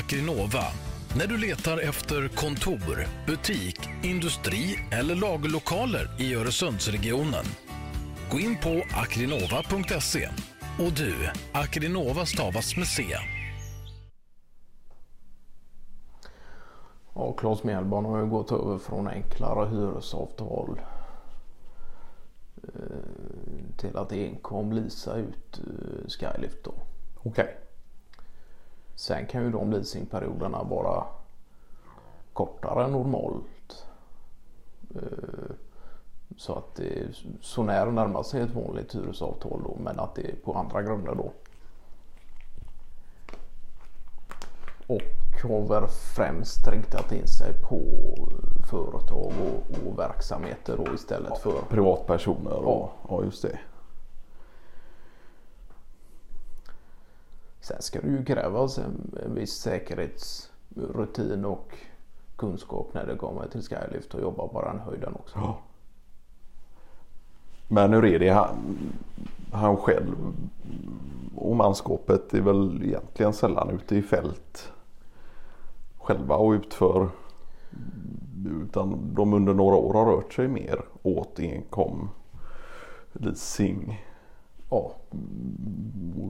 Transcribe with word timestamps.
Akrinova. 0.00 0.64
När 1.18 1.26
du 1.26 1.38
letar 1.38 1.78
efter 1.78 2.28
kontor, 2.28 3.06
butik, 3.26 3.80
industri 4.02 4.78
eller 4.92 5.14
lagerlokaler 5.14 6.10
i 6.18 6.34
Öresundsregionen. 6.34 7.44
Gå 8.30 8.40
in 8.40 8.56
på 8.56 8.82
akrinova.se. 9.02 10.28
Och 10.78 10.92
du, 10.92 11.14
Akrinova 11.52 12.26
stavas 12.26 12.76
med 12.76 12.86
C. 12.86 13.02
Ja, 17.14 17.32
Claes 17.32 17.64
Mellborn 17.64 18.04
har 18.04 18.18
ju 18.18 18.26
gått 18.26 18.52
över 18.52 18.78
från 18.78 19.08
enklare 19.08 19.68
hyresavtal 19.68 20.80
eh, 22.62 23.78
till 23.78 23.96
att 23.96 24.12
enkom 24.12 24.72
leasa 24.72 25.16
ut 25.16 25.58
eh, 25.58 26.08
Skylift 26.08 26.64
då. 26.64 26.74
Okej. 27.22 27.56
Sen 29.00 29.26
kan 29.26 29.42
ju 29.42 29.50
de 29.50 29.70
leasingperioderna 29.70 30.62
vara 30.62 31.04
kortare 32.32 32.84
än 32.84 32.92
normalt. 32.92 33.86
Eh, 34.94 35.56
Så 36.36 36.54
att 36.54 36.74
det 36.74 37.06
så 37.40 37.62
när 37.62 37.86
närmar 37.86 38.22
sig 38.22 38.42
ett 38.42 38.54
vanligt 38.54 38.94
hyresavtal 38.94 39.62
då 39.64 39.76
men 39.80 40.00
att 40.00 40.14
det 40.14 40.30
är 40.30 40.36
på 40.36 40.54
andra 40.54 40.82
grunder 40.82 41.14
då. 41.14 41.32
Och 44.86 45.48
har 45.50 45.68
väl 45.68 45.88
främst 46.16 46.68
riktat 46.68 47.12
in 47.12 47.26
sig 47.26 47.52
på 47.52 47.80
företag 48.70 49.32
och, 49.40 49.86
och 49.86 49.98
verksamheter 49.98 50.76
då 50.76 50.94
istället 50.94 51.38
för 51.38 51.62
Privatpersoner 51.68 52.56
och 52.56 52.90
ja, 53.08 53.24
just 53.24 53.42
det. 53.42 53.58
Sen 57.70 57.82
ska 57.82 58.00
det 58.00 58.08
ju 58.08 58.24
krävas 58.24 58.78
en, 58.78 59.16
en 59.24 59.34
viss 59.34 59.52
säkerhetsrutin 59.52 61.44
och 61.44 61.74
kunskap 62.36 62.94
när 62.94 63.06
det 63.06 63.16
kommer 63.16 63.48
till 63.48 63.62
Skylift 63.62 64.14
och 64.14 64.20
jobba 64.20 64.48
på 64.48 64.62
den 64.62 64.78
höjden 64.78 65.14
också. 65.14 65.38
Ja. 65.38 65.58
Men 67.68 67.92
hur 67.92 68.04
är 68.04 68.18
det 68.18 68.28
han, 68.28 68.78
han 69.52 69.76
själv 69.76 70.16
och 71.36 71.56
manskapet 71.56 72.34
är 72.34 72.40
väl 72.40 72.82
egentligen 72.84 73.32
sällan 73.32 73.70
ute 73.70 73.96
i 73.96 74.02
fält 74.02 74.72
själva 75.98 76.36
och 76.36 76.50
utför 76.50 77.08
utan 78.62 79.14
de 79.14 79.34
under 79.34 79.54
några 79.54 79.76
år 79.76 79.94
har 79.94 80.06
rört 80.06 80.32
sig 80.32 80.48
mer 80.48 80.82
åt 81.02 81.40
enkom 81.40 82.08
leasing 83.12 84.09
Ja, 84.70 84.92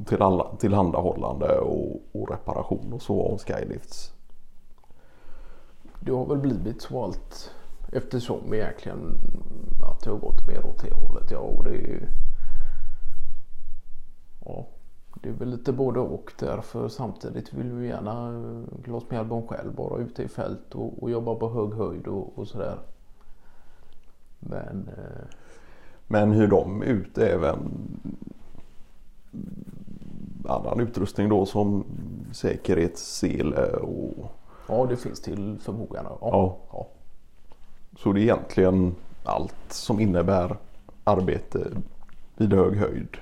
till 0.07 0.23
alla, 0.23 0.57
tillhandahållande 0.57 1.59
och, 1.59 2.03
och 2.13 2.31
reparation 2.31 2.93
och 2.93 3.03
så 3.03 3.23
av 3.23 3.39
skylifts. 3.39 4.15
det 6.01 6.13
har 6.13 6.27
väl 6.27 6.39
blivit 6.39 6.83
så 6.83 7.05
allt 7.05 7.55
eftersom 7.93 8.55
egentligen 8.55 9.19
att 9.83 10.01
det 10.01 10.11
har 10.11 10.19
gått 10.19 10.47
mer 10.47 10.67
åt 10.67 10.83
det 10.83 10.95
hållet. 10.95 11.31
Ja, 11.31 11.39
och 11.39 11.65
det 11.65 11.71
är 11.71 11.89
ju... 11.89 12.01
Ja, 14.45 14.67
det 15.15 15.29
är 15.29 15.33
väl 15.33 15.49
lite 15.49 15.73
både 15.73 16.01
och 16.01 16.33
därför 16.39 16.89
samtidigt 16.89 17.53
vill 17.53 17.73
vi 17.73 17.89
gärna 17.89 18.33
glas 18.85 19.05
Claes 19.09 19.21
album 19.21 19.47
själv 19.47 19.77
vara 19.77 20.01
ute 20.01 20.23
i 20.23 20.29
fält 20.29 20.75
och, 20.75 21.03
och 21.03 21.11
jobba 21.11 21.35
på 21.35 21.49
hög 21.49 21.75
höjd 21.75 22.07
och, 22.07 22.39
och 22.39 22.49
sådär. 22.49 22.79
Men 24.39 24.89
eh, 24.89 25.25
men 26.13 26.33
hur 26.33 26.47
de 26.49 26.83
ut 26.83 27.19
även 27.19 27.59
annan 30.49 30.81
utrustning 30.81 31.29
då 31.29 31.47
som 31.47 31.85
säkerhetssele 32.33 33.67
och 33.73 34.33
ja, 34.69 34.87
det 34.87 34.97
finns 34.97 35.21
till 35.21 35.59
förmågan. 35.63 36.05
Ja, 36.09 36.19
Ja. 36.21 36.57
ja. 36.73 36.87
så 37.99 38.13
det 38.13 38.21
är 38.21 38.23
egentligen 38.23 38.95
allt 39.25 39.55
som 39.69 40.01
innebär 40.01 40.57
arbete 41.05 41.71
vid 42.37 42.53
hög 42.53 42.77
höjd. 42.77 43.17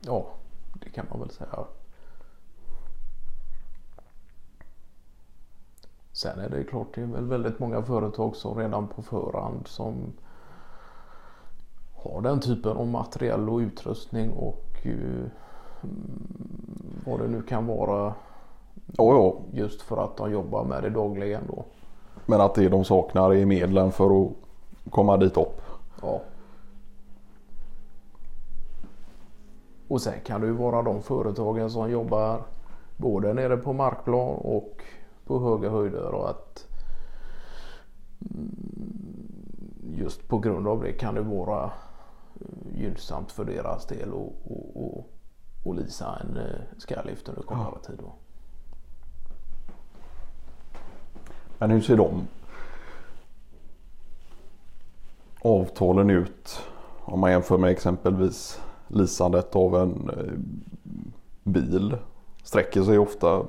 ja, 0.00 0.26
det 0.84 0.90
kan 0.90 1.06
man 1.10 1.20
väl 1.20 1.30
säga. 1.30 1.64
Sen 6.14 6.38
är 6.38 6.48
det 6.48 6.64
klart, 6.64 6.86
det 6.94 7.00
är 7.00 7.06
väl 7.06 7.26
väldigt 7.26 7.58
många 7.58 7.82
företag 7.82 8.36
som 8.36 8.58
redan 8.58 8.88
på 8.88 9.02
förhand 9.02 9.66
som 9.66 10.12
har 11.94 12.20
den 12.20 12.40
typen 12.40 12.76
av 12.76 12.86
materiell 12.86 13.48
och 13.48 13.58
utrustning 13.58 14.30
och 14.32 14.80
mm, 14.84 15.30
vad 17.06 17.20
det 17.20 17.28
nu 17.28 17.42
kan 17.42 17.66
vara 17.66 18.14
Ja, 18.86 19.14
ja, 19.14 19.36
just 19.52 19.82
för 19.82 20.04
att 20.04 20.16
de 20.16 20.30
jobbar 20.30 20.64
med 20.64 20.82
det 20.82 20.90
dagligen 20.90 21.42
då. 21.48 21.64
men 22.26 22.40
att 22.40 22.54
det 22.54 22.68
de 22.68 22.84
saknar 22.84 23.34
är 23.34 23.46
medlen 23.46 23.92
för 23.92 24.24
att 24.24 24.32
komma 24.90 25.16
dit 25.16 25.36
upp. 25.36 25.60
Ja. 26.02 26.20
Och 29.88 30.00
sen 30.00 30.20
kan 30.24 30.40
det 30.40 30.46
ju 30.46 30.52
vara 30.52 30.82
de 30.82 31.02
företagen 31.02 31.70
som 31.70 31.90
jobbar 31.90 32.42
både 32.96 33.34
nere 33.34 33.56
på 33.56 33.72
markplan 33.72 34.34
och 34.34 34.82
på 35.26 35.40
höga 35.40 35.70
höjder 35.70 36.14
och 36.14 36.30
att 36.30 36.68
mm, 38.20 38.74
just 39.96 40.28
på 40.28 40.38
grund 40.38 40.68
av 40.68 40.82
det 40.82 40.92
kan 40.92 41.14
det 41.14 41.20
vara 41.20 41.64
eh, 42.40 42.80
gynnsamt 42.80 43.32
för 43.32 43.44
deras 43.44 43.86
del 43.86 44.12
och, 44.12 44.32
och, 44.44 44.84
och, 44.84 45.10
och 45.64 45.74
leasa 45.74 46.18
en 46.20 46.36
eh, 46.36 46.60
skylift 46.78 47.28
under 47.28 47.42
kortare 47.42 47.82
tid. 47.86 47.98
Då. 47.98 48.12
Men 51.58 51.70
hur 51.70 51.80
ser 51.80 51.96
de 51.96 52.28
avtalen 55.42 56.10
ut 56.10 56.60
om 57.04 57.20
man 57.20 57.30
jämför 57.30 57.58
med 57.58 57.70
exempelvis 57.70 58.60
leasandet 58.88 59.56
av 59.56 59.76
en 59.76 60.10
eh, 60.10 60.32
bil? 61.42 61.96
Sträcker 62.42 62.82
sig 62.82 62.98
ofta 62.98 63.46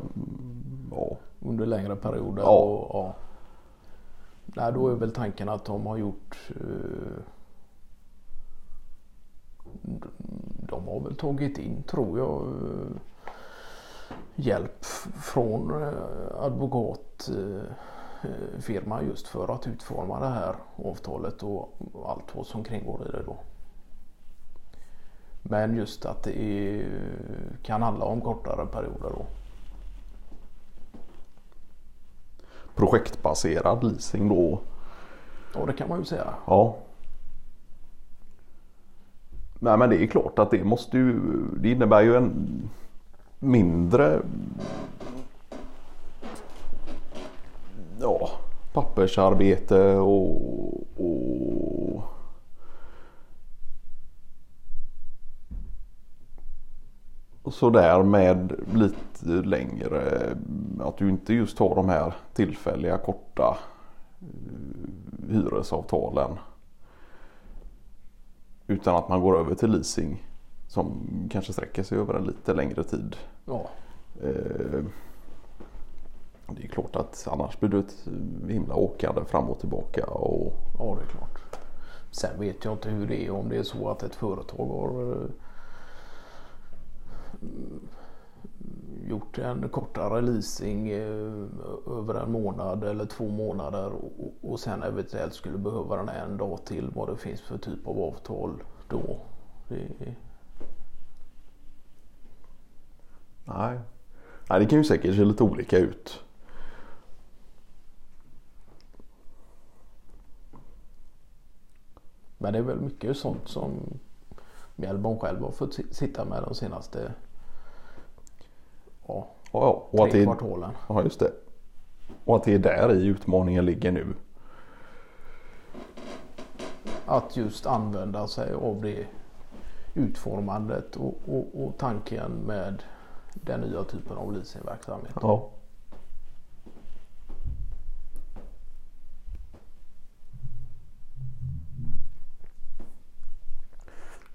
ja, 0.92 1.18
under 1.45 1.66
längre 1.66 1.95
perioder. 1.95 2.44
Ja. 2.44 2.50
Och, 2.50 2.95
ja. 2.95 3.16
Nej, 4.45 4.73
då 4.73 4.88
är 4.88 4.95
väl 4.95 5.11
tanken 5.11 5.50
att 5.50 5.66
de 5.66 5.85
har 5.85 5.97
gjort 5.97 6.50
eh, 6.50 7.23
de 10.67 10.88
har 10.88 11.00
väl 11.00 11.16
tagit 11.16 11.57
in, 11.57 11.83
tror 11.83 12.19
jag, 12.19 12.47
eh, 12.47 12.88
hjälp 14.35 14.85
från 15.23 15.83
eh, 15.83 15.94
advokatfirma 16.39 19.03
just 19.03 19.27
för 19.27 19.56
att 19.56 19.67
utforma 19.67 20.19
det 20.19 20.29
här 20.29 20.56
avtalet 20.75 21.44
och 21.44 21.69
allt 22.06 22.35
vad 22.35 22.45
som 22.45 22.63
kringgår 22.63 23.07
i 23.07 23.12
det 23.12 23.23
då. 23.25 23.38
Men 25.41 25.75
just 25.75 26.06
att 26.06 26.23
det 26.23 26.85
kan 27.63 27.81
handla 27.81 28.06
om 28.06 28.22
kortare 28.22 28.66
perioder 28.66 29.09
då. 29.09 29.25
Projektbaserad 32.75 33.84
leasing 33.84 34.30
då. 34.30 34.59
Ja, 35.53 35.66
det 35.66 35.74
kan 35.74 35.90
man 35.90 36.00
ju 36.00 36.06
säga. 36.06 36.34
Ja. 36.47 36.75
Nej 39.59 39.78
men 39.78 39.90
det 39.90 40.03
är 40.03 40.08
klart 40.08 40.40
att 40.40 40.52
det 40.52 40.63
måste 40.63 40.97
ju, 40.97 41.19
det 41.59 41.72
innebär 41.72 42.02
ju 42.02 42.16
en 42.16 42.69
mindre 43.40 44.22
ja, 48.02 48.30
pappersarbete 48.74 49.96
och, 49.96 50.30
och 50.59 50.64
sådär 57.53 58.03
med 58.03 58.53
lite 58.74 59.25
längre, 59.25 60.36
att 60.80 60.97
du 60.97 61.09
inte 61.09 61.33
just 61.33 61.59
har 61.59 61.75
de 61.75 61.89
här 61.89 62.13
tillfälliga 62.33 62.97
korta 62.97 63.57
eh, 64.21 65.30
hyresavtalen. 65.33 66.31
Utan 68.68 68.95
att 68.95 69.09
man 69.09 69.21
går 69.21 69.39
över 69.39 69.56
till 69.56 69.71
leasing 69.71 70.25
som 70.68 71.07
kanske 71.31 71.53
sträcker 71.53 71.83
sig 71.83 71.97
över 71.97 72.13
en 72.13 72.24
lite 72.24 72.53
längre 72.53 72.83
tid. 72.83 73.15
Ja, 73.45 73.69
Eh, 74.24 74.83
Det 76.47 76.63
är 76.63 76.68
klart 76.68 76.95
att 76.95 77.27
annars 77.31 77.59
blir 77.59 77.69
det 77.69 77.77
ett 77.77 78.07
himla 78.47 78.75
åkande 78.75 79.25
fram 79.25 79.50
och 79.50 79.59
tillbaka. 79.59 80.06
Och, 80.06 80.53
ja 80.80 80.95
det 81.00 81.01
är 81.01 81.18
klart. 81.18 81.39
Sen 82.12 82.39
vet 82.39 82.65
jag 82.65 82.74
inte 82.74 82.89
hur 82.89 83.07
det 83.07 83.25
är 83.25 83.31
om 83.31 83.50
det 83.50 83.57
är 83.57 83.63
så 83.63 83.89
att 83.89 84.03
ett 84.03 84.15
företag 84.15 84.65
har 84.65 85.12
eh, 85.12 85.27
gjort 89.07 89.38
en 89.38 89.69
kortare 89.69 90.21
leasing 90.21 90.89
eh, 90.89 91.47
över 91.88 92.13
en 92.24 92.31
månad 92.31 92.83
eller 92.83 93.06
två 93.06 93.30
månader 93.30 93.92
och, 93.92 94.33
och 94.42 94.59
sen 94.59 94.83
eventuellt 94.83 95.33
skulle 95.33 95.57
behöva 95.57 95.97
den 95.97 96.09
en 96.09 96.38
dag 96.38 96.65
till 96.65 96.92
vad 96.95 97.09
det 97.09 97.18
finns 97.18 97.42
för 97.42 97.57
typ 97.57 97.88
av 97.88 98.00
avtal 98.00 98.63
då. 98.88 99.19
Det, 99.68 99.88
nej. 103.45 103.80
Nej, 104.50 104.59
det 104.59 104.65
kan 104.65 104.77
ju 104.77 104.83
säkert 104.83 105.15
se 105.15 105.25
lite 105.25 105.44
olika 105.44 105.77
ut. 105.77 106.21
Men 112.38 112.53
det 112.53 112.59
är 112.59 112.63
väl 112.63 112.81
mycket 112.81 113.18
sånt 113.18 113.47
som 113.47 114.00
Mjällborn 114.75 115.19
själv 115.19 115.42
har 115.42 115.51
fått 115.51 115.80
sitta 115.92 116.25
med 116.25 116.44
de 116.44 116.56
senaste 116.56 117.13
ja, 119.07 119.28
ja. 119.52 119.88
Och 119.92 120.12
tre 120.12 120.24
kvartalen. 120.24 120.72
ja, 120.90 121.04
just 121.04 121.19
det. 121.19 121.31
Och 122.25 122.36
att 122.36 122.44
det 122.44 122.54
är 122.54 122.60
där 122.60 122.94
i 122.94 123.06
utmaningen 123.06 123.66
ligger 123.66 123.92
nu. 123.92 124.13
Att 127.06 127.38
just 127.38 127.66
använda 127.66 128.28
sig 128.28 128.54
av 128.54 128.81
det 128.81 129.06
utformandet 129.94 130.96
och, 130.96 131.16
och, 131.25 131.66
och 131.66 131.78
tanken 131.78 132.31
med 132.31 132.84
den 133.34 133.62
nya 133.62 133.84
typen 133.84 134.18
av 134.18 134.34
leasingverksamhet. 134.34 135.16
Ja. 135.22 135.50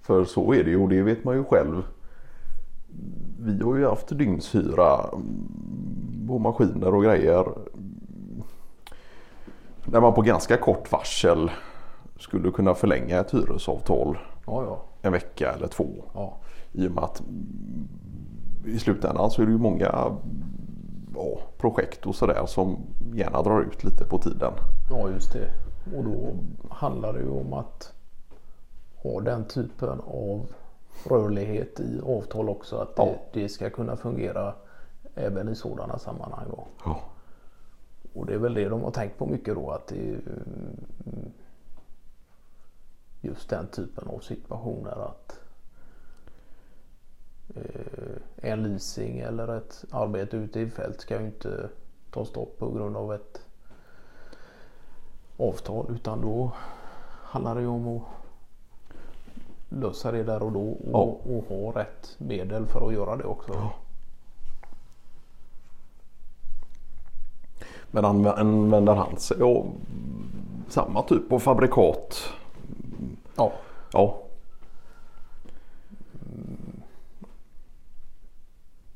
För 0.01 0.25
så 0.25 0.55
är 0.55 0.65
det 0.65 0.71
ju 0.71 0.83
och 0.83 0.89
det 0.89 1.03
vet 1.03 1.25
man 1.25 1.37
ju 1.37 1.45
själv. 1.45 1.83
Vi 3.61 3.65
har 3.67 3.77
ju 3.77 3.87
haft 3.87 4.19
dygnshyra 4.19 5.09
mm, 5.13 6.25
på 6.29 6.39
maskiner 6.39 6.95
och 6.95 7.03
grejer. 7.03 7.47
När 9.85 10.01
man 10.01 10.15
på 10.15 10.23
ganska 10.23 10.57
kort 10.57 10.93
varsel 10.93 11.51
skulle 12.19 12.51
kunna 12.51 12.75
förlänga 12.75 13.21
ett 13.21 13.35
hyresavtal 13.35 14.19
Ja, 14.47 14.65
ja, 14.65 14.83
en 15.03 15.13
vecka 15.13 15.53
eller 15.53 15.67
två. 15.67 15.89
ja. 16.15 16.37
I 16.73 16.89
och 16.89 16.93
med 16.93 17.05
att 17.05 17.21
mm, 17.21 17.89
i 18.65 18.79
slutändan 18.79 19.31
så 19.31 19.43
är 19.43 19.47
det 19.47 19.53
ju 19.53 19.59
många 19.59 20.17
ja, 21.15 21.39
projekt 21.59 22.07
och 22.07 22.15
sådär 22.15 22.47
som 22.47 22.79
gärna 23.15 23.43
drar 23.43 23.61
ut 23.61 23.85
lite 23.85 24.05
på 24.05 24.19
tiden. 24.19 24.53
Ja, 24.91 25.09
just 25.09 25.33
det. 25.33 25.51
Och 25.97 26.05
då 26.05 26.35
handlar 26.71 27.13
det 27.13 27.21
ju 27.21 27.31
om 27.31 27.53
att 27.53 27.93
ha 29.03 29.21
den 29.21 29.45
typen 29.45 30.01
av 30.01 30.47
rörlighet 31.07 31.81
i 31.81 32.01
avtal 32.07 32.49
också. 32.49 32.77
Att 32.77 32.97
det, 32.97 33.03
Ja. 33.03 33.15
det 33.33 33.49
ska 33.49 33.71
kunna 33.71 33.97
fungera 33.97 34.55
även 35.15 35.49
i 35.49 35.55
sådana 35.55 35.99
sammanhang. 35.99 36.47
Då. 36.51 36.67
Ja. 36.85 37.01
Och 38.15 38.27
det 38.27 38.35
är 38.35 38.39
väl 38.39 38.55
det 38.55 38.69
de 38.69 38.83
har 38.83 38.91
tänkt 38.91 39.19
på 39.19 39.27
mycket 39.27 39.55
då. 39.55 39.71
Att 39.71 39.87
det 39.87 40.11
är 40.11 40.21
just 43.21 43.51
den 43.51 43.67
typen 43.67 44.09
av 44.09 44.19
situationer. 44.19 45.09
Att 45.09 45.41
eh, 47.57 48.51
en 48.51 48.63
leasing 48.63 49.19
eller 49.19 49.57
ett 49.57 49.85
arbete 49.91 50.37
ute 50.37 50.61
i 50.61 50.71
fält 50.71 51.01
ska 51.01 51.21
ju 51.21 51.27
inte 51.27 51.69
ta 52.11 52.25
stopp 52.25 52.59
på 52.59 52.71
grund 52.71 52.97
av 52.97 53.15
ett 53.15 53.41
avtal. 55.37 55.87
Utan 55.95 56.21
då 56.21 56.53
handlar 57.23 57.55
det 57.55 57.61
ju 57.61 57.67
om 57.67 57.89
att 57.97 58.03
lösa 59.73 60.13
det 60.13 60.23
där 60.23 60.43
och 60.43 60.53
då 60.53 60.61
och, 60.69 60.79
Ja. 60.93 60.99
och 61.33 61.45
ha 61.49 61.81
rätt 61.81 62.15
medel 62.19 62.67
för 62.67 62.87
att 62.89 62.93
göra 62.95 63.17
det 63.17 63.25
också. 63.25 63.71
Men 67.91 68.05
anv- 68.05 68.39
använder 68.41 68.95
han 68.95 69.17
sig 69.17 69.43
av 69.43 69.67
samma 70.69 71.03
typ 71.03 71.33
av 71.33 71.39
fabrikat? 71.39 72.23
Ja. 73.37 73.53
Ja, 73.93 74.19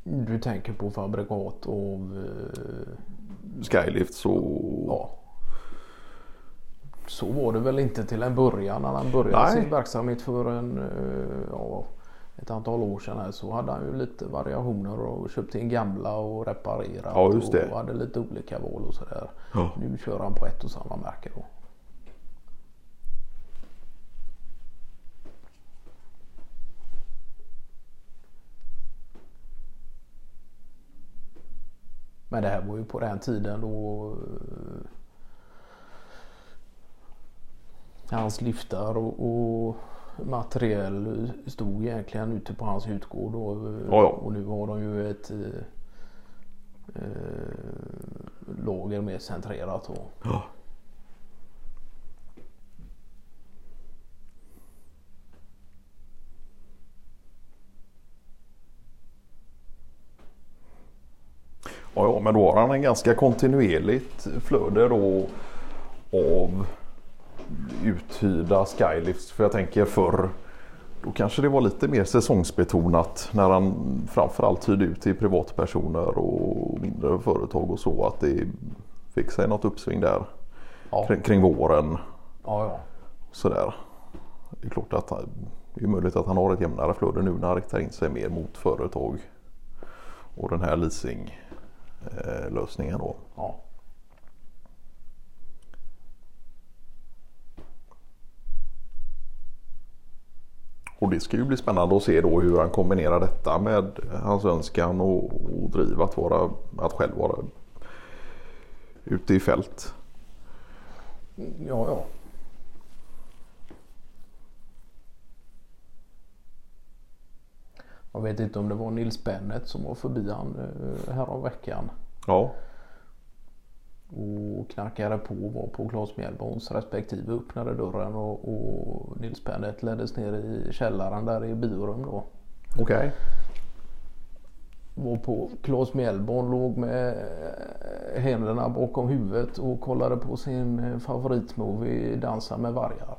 Du 0.06 0.38
tänker 0.38 0.72
på 0.72 0.90
fabrikat 0.90 1.66
av 1.66 2.24
eh, 2.26 3.62
Skylift 3.62 4.26
och 4.26 4.84
Ja. 4.88 5.10
Så 7.14 7.32
var 7.32 7.52
det 7.52 7.58
väl 7.60 7.78
inte 7.78 8.04
till 8.04 8.22
en 8.22 8.34
början 8.34 8.82
när 8.82 8.88
han 8.88 9.10
började 9.10 9.44
Nej. 9.44 9.62
sin 9.62 9.70
verksamhet 9.70 10.22
för 10.22 10.50
en, 10.50 10.78
eh, 10.78 11.48
ja, 11.50 11.84
ett 12.36 12.50
antal 12.50 12.82
år 12.82 12.98
sedan. 12.98 13.18
Här, 13.18 13.30
så 13.30 13.52
hade 13.52 13.72
han 13.72 13.84
ju 13.84 13.96
lite 13.96 14.24
variationer 14.24 15.00
och 15.00 15.30
köpte 15.30 15.58
in 15.58 15.68
gamla 15.68 16.16
och 16.16 16.46
reparerat. 16.46 17.12
Ja. 17.14 17.66
Och 17.70 17.76
hade 17.76 17.92
lite 17.92 18.20
olika 18.20 18.58
val 18.58 18.82
och 18.88 18.94
sådär. 18.94 19.30
Ja. 19.54 19.70
Nu 19.76 19.98
kör 19.98 20.18
han 20.18 20.34
på 20.34 20.46
ett 20.46 20.64
och 20.64 20.70
samma 20.70 20.96
märke 20.96 21.30
då. 21.34 21.44
Men 32.28 32.42
det 32.42 32.48
här 32.48 32.62
var 32.62 32.76
ju 32.76 32.84
på 32.84 33.00
den 33.00 33.18
tiden 33.18 33.60
då 33.60 34.08
eh, 34.12 34.90
hans 38.10 38.40
liftar 38.40 38.96
och, 38.96 39.14
och 39.26 39.76
materiell 40.26 41.30
stod 41.46 41.86
egentligen 41.86 42.32
ute 42.32 42.54
på 42.54 42.64
hans 42.64 42.88
utgård. 42.88 43.32
då. 43.32 43.74
Ja, 43.90 43.96
ja. 43.96 44.06
Och 44.08 44.32
nu 44.32 44.44
har 44.44 44.66
de 44.66 44.82
ju 44.82 45.10
ett 45.10 45.30
eh, 45.30 45.36
eh, 46.94 47.02
lager 48.64 49.00
mer 49.00 49.18
centrerat. 49.18 49.88
Och, 49.88 50.12
Ja. 50.24 50.42
Ja, 61.96 62.04
ja, 62.14 62.20
men 62.20 62.34
då 62.34 62.52
har 62.52 62.60
han 62.60 62.70
en 62.70 62.82
ganska 62.82 63.14
kontinuerligt 63.14 64.26
flöde 64.40 64.88
då 64.88 65.26
av 66.12 66.66
uthyrda 67.84 68.64
skylifts. 68.64 69.32
För 69.32 69.44
jag 69.44 69.52
tänker 69.52 69.84
förr 69.84 70.28
då 71.04 71.12
kanske 71.12 71.42
det 71.42 71.48
var 71.48 71.60
lite 71.60 71.88
mer 71.88 72.04
säsongsbetonat 72.04 73.28
när 73.32 73.50
han 73.50 73.74
framförallt 74.10 74.68
hyrde 74.68 74.84
ut 74.84 75.00
till 75.00 75.14
privatpersoner 75.14 76.18
och 76.18 76.80
mindre 76.80 77.18
företag 77.18 77.70
och 77.70 77.80
så. 77.80 78.06
Att 78.06 78.20
det 78.20 78.46
fick 79.14 79.30
sig 79.30 79.48
något 79.48 79.64
uppsving 79.64 80.00
där 80.00 80.24
ja, 80.90 81.06
kring, 81.06 81.20
kring 81.20 81.42
våren. 81.42 81.98
ja, 82.44 82.64
ja. 82.64 82.80
Sådär. 83.32 83.74
Det 84.50 84.66
är 84.66 84.70
klart 84.70 84.92
att 84.92 85.12
det 85.74 85.84
är 85.84 85.88
möjligt 85.88 86.16
att 86.16 86.26
han 86.26 86.36
har 86.36 86.52
ett 86.52 86.60
jämnare 86.60 86.94
flöde 86.94 87.22
nu 87.22 87.32
när 87.32 87.46
han 87.46 87.56
riktar 87.56 87.78
in 87.78 87.90
sig 87.90 88.10
mer 88.10 88.28
mot 88.28 88.56
företag. 88.56 89.18
Och 90.34 90.50
den 90.50 90.60
här 90.60 90.76
leasing 90.76 91.40
eh, 92.02 92.98
då. 92.98 93.16
ja. 93.36 93.53
Och 101.04 101.10
det 101.10 101.20
ska 101.20 101.36
ju 101.36 101.44
bli 101.44 101.56
spännande 101.56 101.96
att 101.96 102.02
se 102.02 102.20
då 102.20 102.40
hur 102.40 102.58
han 102.58 102.70
kombinerar 102.70 103.20
detta 103.20 103.58
med 103.58 103.98
hans 104.22 104.44
önskan 104.44 105.00
och, 105.00 105.24
och 105.24 105.70
driv 105.70 106.02
att, 106.02 106.16
vara, 106.16 106.50
att 106.78 106.92
själv 106.92 107.16
vara 107.16 107.36
ute 109.04 109.34
i 109.34 109.40
fält. 109.40 109.94
ja, 111.36 111.86
ja. 111.88 112.04
Jag 118.12 118.20
vet 118.20 118.40
inte 118.40 118.58
om 118.58 118.68
det 118.68 118.74
var 118.74 118.90
Nils 118.90 119.24
Bennet 119.24 119.68
som 119.68 119.84
var 119.84 119.94
förbi 119.94 120.30
han 120.30 120.56
eh, 120.58 121.14
här 121.14 121.30
om 121.30 121.42
veckan. 121.42 121.90
Ja, 122.26 122.54
och 124.16 124.70
knackade 124.70 125.18
på 125.18 125.34
och 125.34 125.52
var 125.52 125.66
på 125.66 125.88
Claes 125.88 126.16
Mjällborns 126.16 126.70
respektive 126.70 127.32
öppnade 127.32 127.74
dörren 127.74 128.14
och, 128.14 128.48
och 128.48 129.20
Nils 129.20 129.44
Bennet 129.44 129.82
leddes 129.82 130.16
ner 130.16 130.32
i 130.32 130.72
källaren 130.72 131.24
där 131.24 131.44
i 131.44 131.54
biorum 131.54 132.02
då. 132.02 132.24
okej. 132.80 133.12
Var 134.94 135.16
på 135.16 135.50
Claes 135.62 135.94
Mjällborn 135.94 136.50
låg 136.50 136.76
med 136.76 137.14
händerna 138.16 138.68
bakom 138.68 139.08
huvudet 139.08 139.58
och 139.58 139.80
kollade 139.80 140.16
på 140.16 140.36
sin 140.36 141.00
favoritmovie 141.00 142.16
Dansa 142.16 142.56
med 142.56 142.72
vargar. 142.72 143.16